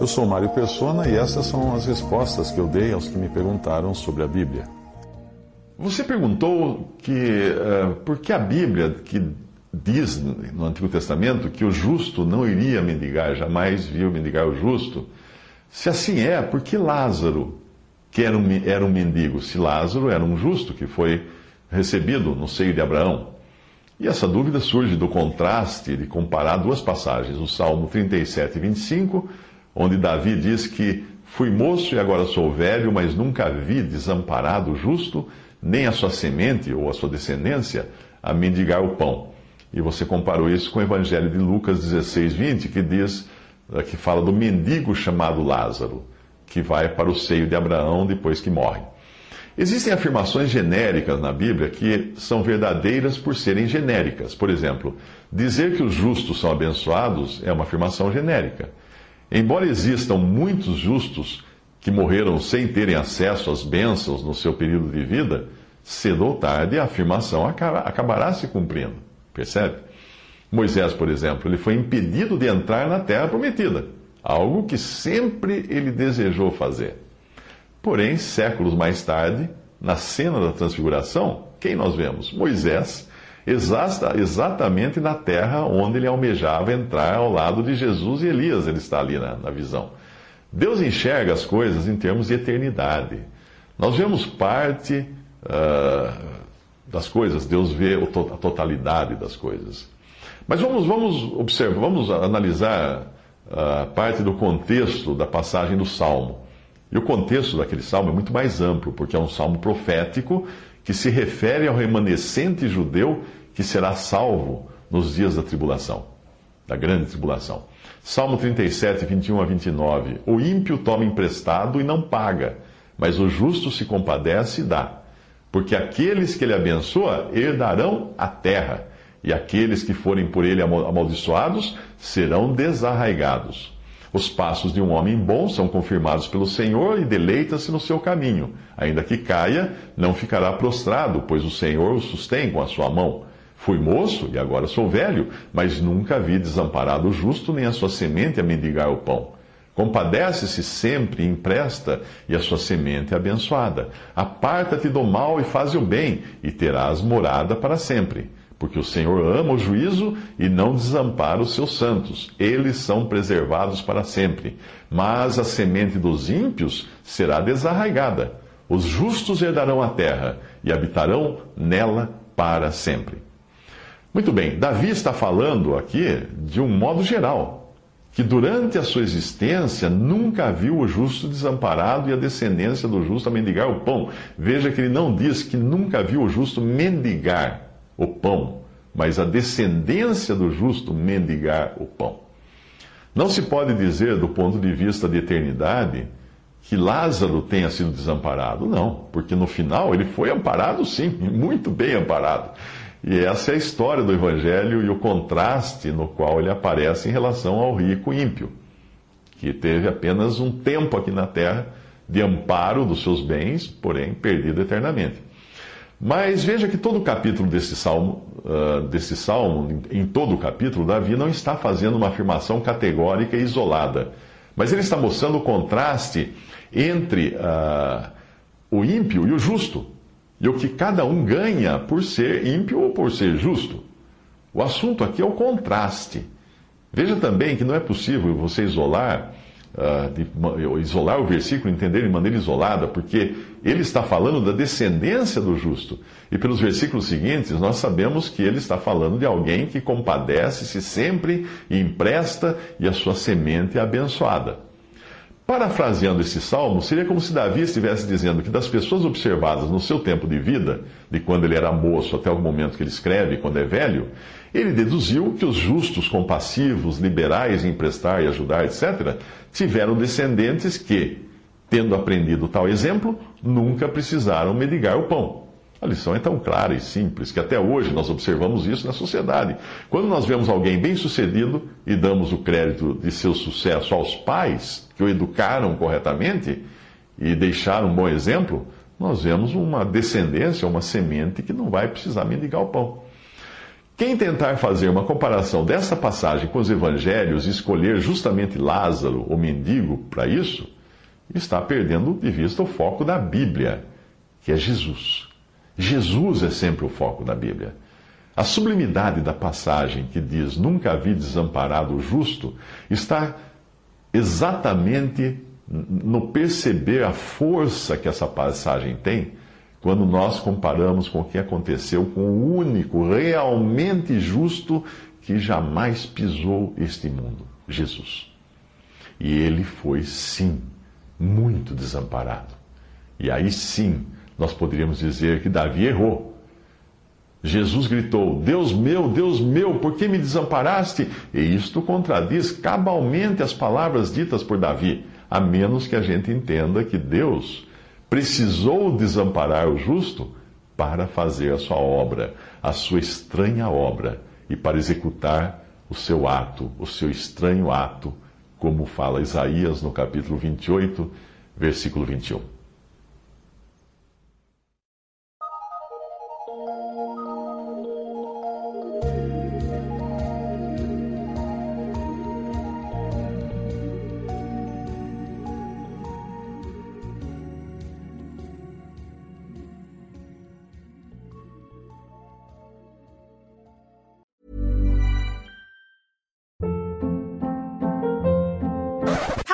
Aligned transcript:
Eu 0.00 0.06
sou 0.06 0.24
Mário 0.24 0.48
Persona 0.48 1.06
e 1.06 1.14
essas 1.14 1.44
são 1.44 1.74
as 1.74 1.84
respostas 1.84 2.50
que 2.50 2.58
eu 2.58 2.66
dei 2.66 2.90
aos 2.90 3.06
que 3.06 3.18
me 3.18 3.28
perguntaram 3.28 3.92
sobre 3.92 4.22
a 4.22 4.26
Bíblia. 4.26 4.64
Você 5.78 6.02
perguntou 6.02 6.94
que 6.96 7.12
uh, 7.12 7.94
por 7.96 8.16
que 8.16 8.32
a 8.32 8.38
Bíblia 8.38 8.88
que 9.04 9.22
diz 9.70 10.18
no 10.18 10.64
Antigo 10.64 10.88
Testamento 10.88 11.50
que 11.50 11.66
o 11.66 11.70
justo 11.70 12.24
não 12.24 12.48
iria 12.48 12.80
mendigar, 12.80 13.36
jamais 13.36 13.84
viu 13.84 14.10
mendigar 14.10 14.48
o 14.48 14.56
justo. 14.56 15.06
Se 15.68 15.90
assim 15.90 16.18
é, 16.20 16.40
por 16.40 16.62
que 16.62 16.78
Lázaro, 16.78 17.60
que 18.10 18.24
era 18.24 18.38
um, 18.38 18.46
era 18.64 18.82
um 18.82 18.90
mendigo, 18.90 19.42
se 19.42 19.58
Lázaro 19.58 20.08
era 20.08 20.24
um 20.24 20.34
justo 20.34 20.72
que 20.72 20.86
foi 20.86 21.26
recebido 21.70 22.34
no 22.34 22.48
seio 22.48 22.72
de 22.72 22.80
Abraão? 22.80 23.34
E 23.98 24.08
essa 24.08 24.26
dúvida 24.26 24.60
surge 24.60 24.96
do 24.96 25.08
contraste 25.08 25.94
de 25.94 26.06
comparar 26.06 26.56
duas 26.56 26.80
passagens, 26.80 27.36
o 27.36 27.46
Salmo 27.46 27.86
37 27.86 28.56
e 28.56 28.60
25, 28.62 29.28
onde 29.74 29.96
Davi 29.96 30.36
diz 30.36 30.66
que 30.66 31.04
fui 31.24 31.50
moço 31.50 31.94
e 31.94 31.98
agora 31.98 32.24
sou 32.24 32.52
velho, 32.52 32.92
mas 32.92 33.14
nunca 33.14 33.48
vi 33.50 33.82
desamparado 33.82 34.72
o 34.72 34.76
justo, 34.76 35.28
nem 35.62 35.86
a 35.86 35.92
sua 35.92 36.10
semente 36.10 36.72
ou 36.72 36.88
a 36.88 36.92
sua 36.92 37.08
descendência 37.08 37.88
a 38.22 38.32
mendigar 38.32 38.82
o 38.82 38.96
pão. 38.96 39.30
E 39.72 39.80
você 39.80 40.04
comparou 40.04 40.50
isso 40.50 40.70
com 40.70 40.80
o 40.80 40.82
Evangelho 40.82 41.30
de 41.30 41.38
Lucas 41.38 41.80
16, 41.80 42.34
20, 42.34 42.68
que 42.68 42.82
diz, 42.82 43.28
eh, 43.72 43.82
que 43.82 43.96
fala 43.96 44.20
do 44.20 44.32
mendigo 44.32 44.94
chamado 44.94 45.42
Lázaro, 45.42 46.04
que 46.46 46.60
vai 46.60 46.88
para 46.88 47.08
o 47.08 47.14
seio 47.14 47.46
de 47.46 47.54
Abraão 47.54 48.04
depois 48.04 48.40
que 48.40 48.50
morre. 48.50 48.82
Existem 49.56 49.92
afirmações 49.92 50.48
genéricas 50.48 51.20
na 51.20 51.32
Bíblia 51.32 51.68
que 51.68 52.14
são 52.16 52.42
verdadeiras 52.42 53.18
por 53.18 53.36
serem 53.36 53.66
genéricas. 53.66 54.34
Por 54.34 54.48
exemplo, 54.48 54.96
dizer 55.30 55.76
que 55.76 55.82
os 55.82 55.94
justos 55.94 56.40
são 56.40 56.50
abençoados 56.50 57.42
é 57.44 57.52
uma 57.52 57.64
afirmação 57.64 58.12
genérica. 58.12 58.70
Embora 59.30 59.66
existam 59.66 60.16
muitos 60.16 60.76
justos 60.76 61.44
que 61.80 61.90
morreram 61.90 62.38
sem 62.38 62.68
terem 62.68 62.94
acesso 62.94 63.50
às 63.50 63.62
bênçãos 63.62 64.24
no 64.24 64.34
seu 64.34 64.52
período 64.52 64.90
de 64.90 65.04
vida, 65.04 65.48
cedo 65.82 66.26
ou 66.26 66.34
tarde 66.36 66.78
a 66.78 66.84
afirmação 66.84 67.46
acabará 67.46 68.32
se 68.32 68.48
cumprindo. 68.48 68.96
Percebe? 69.32 69.76
Moisés, 70.50 70.92
por 70.92 71.08
exemplo, 71.08 71.48
ele 71.48 71.56
foi 71.56 71.74
impedido 71.74 72.36
de 72.36 72.48
entrar 72.48 72.88
na 72.88 73.00
terra 73.00 73.28
prometida, 73.28 73.86
algo 74.22 74.64
que 74.64 74.76
sempre 74.76 75.66
ele 75.70 75.92
desejou 75.92 76.50
fazer. 76.50 76.96
Porém, 77.80 78.16
séculos 78.16 78.74
mais 78.74 79.02
tarde, 79.02 79.48
na 79.80 79.96
cena 79.96 80.40
da 80.40 80.52
transfiguração, 80.52 81.46
quem 81.58 81.74
nós 81.74 81.94
vemos? 81.94 82.32
Moisés, 82.32 83.08
exatamente 83.52 85.00
na 85.00 85.14
terra 85.14 85.64
onde 85.64 85.98
ele 85.98 86.06
almejava 86.06 86.72
entrar 86.72 87.16
ao 87.16 87.32
lado 87.32 87.62
de 87.62 87.74
Jesus 87.74 88.22
e 88.22 88.26
Elias, 88.26 88.66
ele 88.66 88.78
está 88.78 89.00
ali 89.00 89.18
na, 89.18 89.36
na 89.36 89.50
visão. 89.50 89.90
Deus 90.52 90.80
enxerga 90.80 91.32
as 91.32 91.44
coisas 91.44 91.86
em 91.86 91.96
termos 91.96 92.28
de 92.28 92.34
eternidade. 92.34 93.18
Nós 93.78 93.96
vemos 93.96 94.26
parte 94.26 95.06
uh, 95.44 96.12
das 96.86 97.08
coisas, 97.08 97.46
Deus 97.46 97.70
vê 97.72 97.94
a 97.94 98.36
totalidade 98.36 99.14
das 99.14 99.36
coisas. 99.36 99.88
Mas 100.46 100.60
vamos, 100.60 100.86
vamos 100.86 101.22
observar, 101.38 101.80
vamos 101.80 102.10
analisar 102.10 103.06
a 103.50 103.86
parte 103.86 104.22
do 104.22 104.34
contexto 104.34 105.14
da 105.14 105.26
passagem 105.26 105.76
do 105.76 105.86
Salmo. 105.86 106.40
E 106.90 106.98
o 106.98 107.02
contexto 107.02 107.56
daquele 107.56 107.82
salmo 107.82 108.10
é 108.10 108.12
muito 108.12 108.32
mais 108.32 108.60
amplo, 108.60 108.92
porque 108.92 109.14
é 109.14 109.18
um 109.18 109.28
salmo 109.28 109.58
profético 109.58 110.46
que 110.82 110.92
se 110.92 111.08
refere 111.08 111.68
ao 111.68 111.76
remanescente 111.76 112.68
judeu 112.68 113.22
que 113.54 113.62
será 113.62 113.94
salvo 113.94 114.70
nos 114.90 115.14
dias 115.14 115.36
da 115.36 115.42
tribulação, 115.42 116.06
da 116.66 116.76
grande 116.76 117.06
tribulação. 117.06 117.64
Salmo 118.02 118.36
37, 118.36 119.04
21 119.04 119.40
a 119.40 119.44
29. 119.44 120.20
O 120.26 120.40
ímpio 120.40 120.78
toma 120.78 121.04
emprestado 121.04 121.80
e 121.80 121.84
não 121.84 122.02
paga, 122.02 122.56
mas 122.96 123.18
o 123.18 123.28
justo 123.28 123.70
se 123.70 123.84
compadece 123.84 124.62
e 124.62 124.64
dá. 124.64 125.00
Porque 125.52 125.74
aqueles 125.76 126.34
que 126.34 126.44
ele 126.44 126.54
abençoa 126.54 127.30
herdarão 127.32 128.12
a 128.16 128.26
terra, 128.28 128.86
e 129.22 129.32
aqueles 129.32 129.82
que 129.82 129.92
forem 129.92 130.28
por 130.28 130.44
ele 130.44 130.62
amaldiçoados 130.62 131.76
serão 131.98 132.52
desarraigados. 132.52 133.78
Os 134.12 134.28
passos 134.28 134.72
de 134.72 134.80
um 134.80 134.90
homem 134.90 135.16
bom 135.16 135.48
são 135.48 135.68
confirmados 135.68 136.26
pelo 136.26 136.46
Senhor 136.46 136.98
e 136.98 137.04
deleita-se 137.04 137.70
no 137.70 137.78
seu 137.78 138.00
caminho. 138.00 138.54
Ainda 138.76 139.04
que 139.04 139.18
caia, 139.18 139.72
não 139.96 140.14
ficará 140.14 140.52
prostrado, 140.54 141.22
pois 141.28 141.44
o 141.44 141.50
Senhor 141.50 141.94
o 141.94 142.00
sustém 142.00 142.50
com 142.50 142.60
a 142.60 142.66
sua 142.66 142.90
mão. 142.90 143.24
Fui 143.60 143.78
moço 143.78 144.30
e 144.32 144.38
agora 144.38 144.66
sou 144.66 144.88
velho, 144.88 145.28
mas 145.52 145.82
nunca 145.82 146.18
vi 146.18 146.38
desamparado 146.38 147.08
o 147.08 147.12
justo 147.12 147.52
nem 147.52 147.66
a 147.66 147.72
sua 147.72 147.90
semente 147.90 148.40
a 148.40 148.42
mendigar 148.42 148.90
o 148.90 148.96
pão. 148.96 149.32
Compadece-se 149.74 150.62
sempre, 150.62 151.26
empresta, 151.26 152.00
e 152.26 152.34
a 152.34 152.40
sua 152.40 152.56
semente 152.56 153.12
é 153.12 153.18
abençoada. 153.18 153.90
Aparta-te 154.16 154.88
do 154.88 155.04
mal 155.04 155.38
e 155.38 155.44
faz 155.44 155.74
o 155.74 155.82
bem, 155.82 156.22
e 156.42 156.50
terás 156.50 157.02
morada 157.02 157.54
para 157.54 157.76
sempre. 157.76 158.30
Porque 158.58 158.78
o 158.78 158.84
Senhor 158.84 159.36
ama 159.36 159.52
o 159.52 159.58
juízo 159.58 160.16
e 160.38 160.48
não 160.48 160.74
desampara 160.74 161.42
os 161.42 161.54
seus 161.54 161.76
santos. 161.76 162.30
Eles 162.38 162.78
são 162.78 163.08
preservados 163.08 163.82
para 163.82 164.04
sempre. 164.04 164.56
Mas 164.90 165.38
a 165.38 165.44
semente 165.44 165.98
dos 165.98 166.30
ímpios 166.30 166.88
será 167.04 167.40
desarraigada. 167.40 168.32
Os 168.66 168.84
justos 168.84 169.42
herdarão 169.42 169.82
a 169.82 169.90
terra 169.90 170.38
e 170.64 170.72
habitarão 170.72 171.42
nela 171.54 172.10
para 172.34 172.70
sempre. 172.70 173.29
Muito 174.12 174.32
bem, 174.32 174.58
Davi 174.58 174.90
está 174.90 175.12
falando 175.12 175.76
aqui 175.76 176.26
de 176.36 176.60
um 176.60 176.68
modo 176.68 177.02
geral 177.02 177.60
que 178.12 178.22
durante 178.22 178.76
a 178.76 178.82
sua 178.82 179.02
existência 179.02 179.88
nunca 179.88 180.50
viu 180.50 180.78
o 180.78 180.88
justo 180.88 181.28
desamparado 181.28 182.10
e 182.10 182.12
a 182.12 182.16
descendência 182.16 182.88
do 182.88 183.04
justo 183.04 183.30
mendigar 183.30 183.70
o 183.70 183.80
pão. 183.80 184.08
Veja 184.36 184.70
que 184.70 184.80
ele 184.80 184.92
não 184.92 185.14
diz 185.14 185.44
que 185.44 185.56
nunca 185.56 186.02
viu 186.02 186.22
o 186.22 186.28
justo 186.28 186.60
mendigar 186.60 187.62
o 187.96 188.08
pão, 188.08 188.62
mas 188.92 189.18
a 189.18 189.24
descendência 189.24 190.34
do 190.34 190.50
justo 190.50 190.92
mendigar 190.92 191.74
o 191.76 191.86
pão. 191.86 192.20
Não 193.14 193.28
se 193.28 193.42
pode 193.42 193.74
dizer, 193.74 194.16
do 194.16 194.28
ponto 194.28 194.58
de 194.58 194.72
vista 194.72 195.08
de 195.08 195.18
eternidade, 195.18 196.08
que 196.62 196.76
Lázaro 196.76 197.42
tenha 197.42 197.70
sido 197.70 197.90
desamparado. 197.90 198.66
Não, 198.66 199.06
porque 199.12 199.34
no 199.34 199.46
final 199.46 199.94
ele 199.94 200.04
foi 200.04 200.30
amparado, 200.30 200.84
sim, 200.84 201.08
muito 201.18 201.70
bem 201.70 201.94
amparado. 201.94 202.50
E 203.02 203.18
essa 203.18 203.52
é 203.52 203.54
a 203.54 203.58
história 203.58 204.04
do 204.04 204.12
Evangelho 204.12 204.82
e 204.82 204.90
o 204.90 204.98
contraste 204.98 205.90
no 205.90 206.06
qual 206.06 206.38
ele 206.38 206.50
aparece 206.50 207.08
em 207.08 207.12
relação 207.12 207.54
ao 207.54 207.74
rico 207.74 208.12
ímpio, 208.12 208.52
que 209.38 209.54
teve 209.54 209.88
apenas 209.88 210.38
um 210.38 210.50
tempo 210.50 210.96
aqui 210.96 211.10
na 211.10 211.26
terra 211.26 211.68
de 212.06 212.20
amparo 212.20 212.84
dos 212.84 213.02
seus 213.02 213.22
bens, 213.22 213.66
porém 213.66 214.12
perdido 214.12 214.60
eternamente. 214.60 215.16
Mas 215.98 216.44
veja 216.44 216.68
que 216.68 216.76
todo 216.76 216.98
o 216.98 217.02
capítulo 217.02 217.48
desse 217.48 217.74
salmo, 217.76 218.26
uh, 218.38 218.82
desse 218.88 219.16
salmo, 219.16 219.82
em 219.90 220.06
todo 220.06 220.34
o 220.34 220.38
capítulo, 220.38 220.86
Davi 220.86 221.16
não 221.16 221.28
está 221.28 221.56
fazendo 221.56 221.96
uma 221.96 222.08
afirmação 222.08 222.60
categórica 222.60 223.36
e 223.36 223.42
isolada, 223.42 224.12
mas 224.56 224.72
ele 224.72 224.80
está 224.80 224.96
mostrando 224.96 225.38
o 225.38 225.42
contraste 225.42 226.32
entre 226.72 227.36
uh, 227.36 228.10
o 228.70 228.84
ímpio 228.84 229.26
e 229.26 229.32
o 229.32 229.38
justo 229.38 229.86
e 230.40 230.48
o 230.48 230.54
que 230.54 230.68
cada 230.68 231.04
um 231.04 231.24
ganha 231.24 231.78
por 231.78 232.02
ser 232.02 232.46
ímpio 232.46 232.80
ou 232.80 232.90
por 232.90 233.12
ser 233.12 233.36
justo. 233.36 233.84
O 234.54 234.62
assunto 234.62 235.04
aqui 235.04 235.20
é 235.20 235.24
o 235.24 235.32
contraste. 235.32 236.26
Veja 236.92 237.14
também 237.16 237.56
que 237.56 237.62
não 237.62 237.74
é 237.74 237.78
possível 237.78 238.34
você 238.34 238.64
isolar, 238.64 239.32
uh, 239.74 240.78
isolar 240.78 241.20
o 241.20 241.26
versículo, 241.26 241.72
entender 241.72 242.02
de 242.02 242.08
maneira 242.08 242.36
isolada, 242.36 242.88
porque 242.88 243.34
ele 243.62 243.82
está 243.82 244.02
falando 244.02 244.44
da 244.44 244.50
descendência 244.50 245.40
do 245.40 245.56
justo. 245.56 246.00
E 246.32 246.38
pelos 246.38 246.58
versículos 246.58 247.06
seguintes, 247.06 247.52
nós 247.52 247.76
sabemos 247.76 248.28
que 248.28 248.42
ele 248.42 248.58
está 248.58 248.78
falando 248.78 249.18
de 249.18 249.26
alguém 249.26 249.66
que 249.66 249.80
compadece-se 249.80 250.80
sempre 250.82 251.46
e 251.68 251.78
empresta, 251.78 252.58
e 252.80 252.88
a 252.88 252.92
sua 252.92 253.14
semente 253.14 253.78
é 253.78 253.80
abençoada. 253.80 254.69
Parafraseando 255.50 256.20
esse 256.20 256.40
salmo, 256.40 256.80
seria 256.80 257.04
como 257.04 257.20
se 257.20 257.32
Davi 257.32 257.62
estivesse 257.62 258.06
dizendo 258.06 258.40
que 258.40 258.48
das 258.48 258.68
pessoas 258.68 259.04
observadas 259.04 259.68
no 259.68 259.80
seu 259.80 259.98
tempo 259.98 260.28
de 260.28 260.38
vida, 260.38 260.82
de 261.10 261.18
quando 261.18 261.42
ele 261.42 261.56
era 261.56 261.72
moço 261.72 262.14
até 262.14 262.30
o 262.30 262.38
momento 262.38 262.76
que 262.76 262.84
ele 262.84 262.90
escreve, 262.90 263.38
quando 263.38 263.56
é 263.56 263.64
velho, 263.64 264.10
ele 264.54 264.70
deduziu 264.70 265.34
que 265.36 265.44
os 265.44 265.56
justos, 265.56 266.06
compassivos, 266.06 266.98
liberais 267.00 267.64
em 267.64 267.70
emprestar 267.70 268.22
e 268.22 268.28
ajudar, 268.28 268.64
etc., 268.64 269.16
tiveram 269.52 269.96
descendentes 269.96 270.78
que, 270.78 271.18
tendo 271.68 271.96
aprendido 271.96 272.46
tal 272.46 272.68
exemplo, 272.68 273.18
nunca 273.42 273.88
precisaram 273.88 274.54
medigar 274.54 274.96
o 274.98 275.08
pão. 275.08 275.39
A 275.80 275.86
lição 275.86 276.14
é 276.14 276.18
tão 276.18 276.38
clara 276.38 276.74
e 276.74 276.80
simples 276.80 277.32
que 277.32 277.40
até 277.40 277.58
hoje 277.58 277.90
nós 277.92 278.10
observamos 278.10 278.66
isso 278.66 278.86
na 278.86 278.92
sociedade. 278.92 279.56
Quando 279.88 280.08
nós 280.08 280.26
vemos 280.26 280.48
alguém 280.48 280.78
bem-sucedido 280.78 281.70
e 281.86 281.96
damos 281.96 282.32
o 282.32 282.38
crédito 282.38 282.98
de 283.02 283.10
seu 283.10 283.32
sucesso 283.32 283.94
aos 283.94 284.14
pais 284.14 284.86
que 284.94 285.02
o 285.02 285.08
educaram 285.08 285.74
corretamente 285.76 286.62
e 287.18 287.34
deixaram 287.34 287.88
um 287.88 287.94
bom 287.94 288.06
exemplo, 288.06 288.66
nós 288.98 289.22
vemos 289.22 289.54
uma 289.54 289.82
descendência, 289.82 290.68
uma 290.68 290.82
semente 290.82 291.42
que 291.42 291.52
não 291.54 291.70
vai 291.70 291.88
precisar 291.88 292.26
mendigar 292.26 292.60
o 292.60 292.66
pão. 292.66 293.02
Quem 293.96 294.18
tentar 294.18 294.56
fazer 294.56 294.88
uma 294.88 295.04
comparação 295.04 295.64
dessa 295.64 295.96
passagem 295.96 296.48
com 296.48 296.58
os 296.58 296.68
evangelhos 296.68 297.46
e 297.46 297.50
escolher 297.50 297.98
justamente 298.00 298.58
Lázaro, 298.58 299.22
o 299.22 299.36
mendigo, 299.36 299.96
para 300.10 300.26
isso, 300.26 300.68
está 301.34 301.60
perdendo 301.60 302.18
de 302.20 302.30
vista 302.30 302.62
o 302.62 302.66
foco 302.66 303.02
da 303.02 303.18
Bíblia, 303.18 303.84
que 304.42 304.52
é 304.52 304.56
Jesus. 304.56 305.29
Jesus 305.80 306.42
é 306.42 306.50
sempre 306.50 306.84
o 306.84 306.88
foco 306.88 307.24
da 307.24 307.34
Bíblia. 307.34 307.74
A 308.36 308.44
sublimidade 308.44 309.20
da 309.20 309.32
passagem 309.32 310.06
que 310.06 310.20
diz 310.20 310.56
nunca 310.56 310.96
vi 310.96 311.14
desamparado 311.14 311.94
o 311.94 312.00
justo 312.00 312.54
está 312.88 313.34
exatamente 314.12 315.38
no 315.68 316.28
perceber 316.28 317.04
a 317.04 317.12
força 317.12 317.96
que 317.96 318.08
essa 318.08 318.26
passagem 318.26 318.96
tem 318.96 319.32
quando 319.80 320.04
nós 320.04 320.40
comparamos 320.40 321.08
com 321.08 321.20
o 321.20 321.24
que 321.24 321.38
aconteceu 321.38 322.04
com 322.06 322.20
o 322.20 322.56
único 322.56 323.08
realmente 323.08 324.20
justo 324.20 324.84
que 325.22 325.38
jamais 325.38 326.04
pisou 326.04 326.74
este 326.76 327.08
mundo, 327.08 327.46
Jesus. 327.68 328.30
E 329.18 329.32
ele 329.32 329.64
foi, 329.64 330.02
sim, 330.02 330.60
muito 331.18 331.74
desamparado. 331.74 332.54
E 333.18 333.30
aí 333.30 333.52
sim, 333.52 334.06
nós 334.40 334.54
poderíamos 334.54 334.98
dizer 334.98 335.42
que 335.42 335.50
Davi 335.50 335.84
errou. 335.84 336.34
Jesus 337.44 337.86
gritou: 337.86 338.40
Deus 338.40 338.72
meu, 338.72 339.06
Deus 339.06 339.38
meu, 339.38 339.78
por 339.78 339.96
que 339.96 340.08
me 340.08 340.16
desamparaste? 340.16 341.08
E 341.32 341.40
isto 341.40 341.82
contradiz 341.82 342.50
cabalmente 342.50 343.42
as 343.42 343.52
palavras 343.52 344.12
ditas 344.12 344.42
por 344.42 344.56
Davi, 344.56 345.04
a 345.30 345.38
menos 345.38 345.86
que 345.86 345.94
a 345.94 346.00
gente 346.00 346.30
entenda 346.30 346.82
que 346.82 346.96
Deus 346.96 347.68
precisou 348.08 348.96
desamparar 348.96 349.68
o 349.68 349.76
justo 349.76 350.32
para 350.74 351.06
fazer 351.06 351.52
a 351.52 351.58
sua 351.58 351.76
obra, 351.76 352.34
a 352.62 352.72
sua 352.72 352.98
estranha 352.98 353.68
obra, 353.68 354.22
e 354.48 354.56
para 354.56 354.78
executar 354.78 355.64
o 355.88 355.94
seu 355.94 356.26
ato, 356.26 356.72
o 356.78 356.86
seu 356.86 357.10
estranho 357.10 357.70
ato, 357.70 358.14
como 358.58 358.86
fala 358.86 359.20
Isaías 359.20 359.82
no 359.82 359.90
capítulo 359.90 360.38
28, 360.38 361.10
versículo 361.56 362.06
21. 362.06 362.59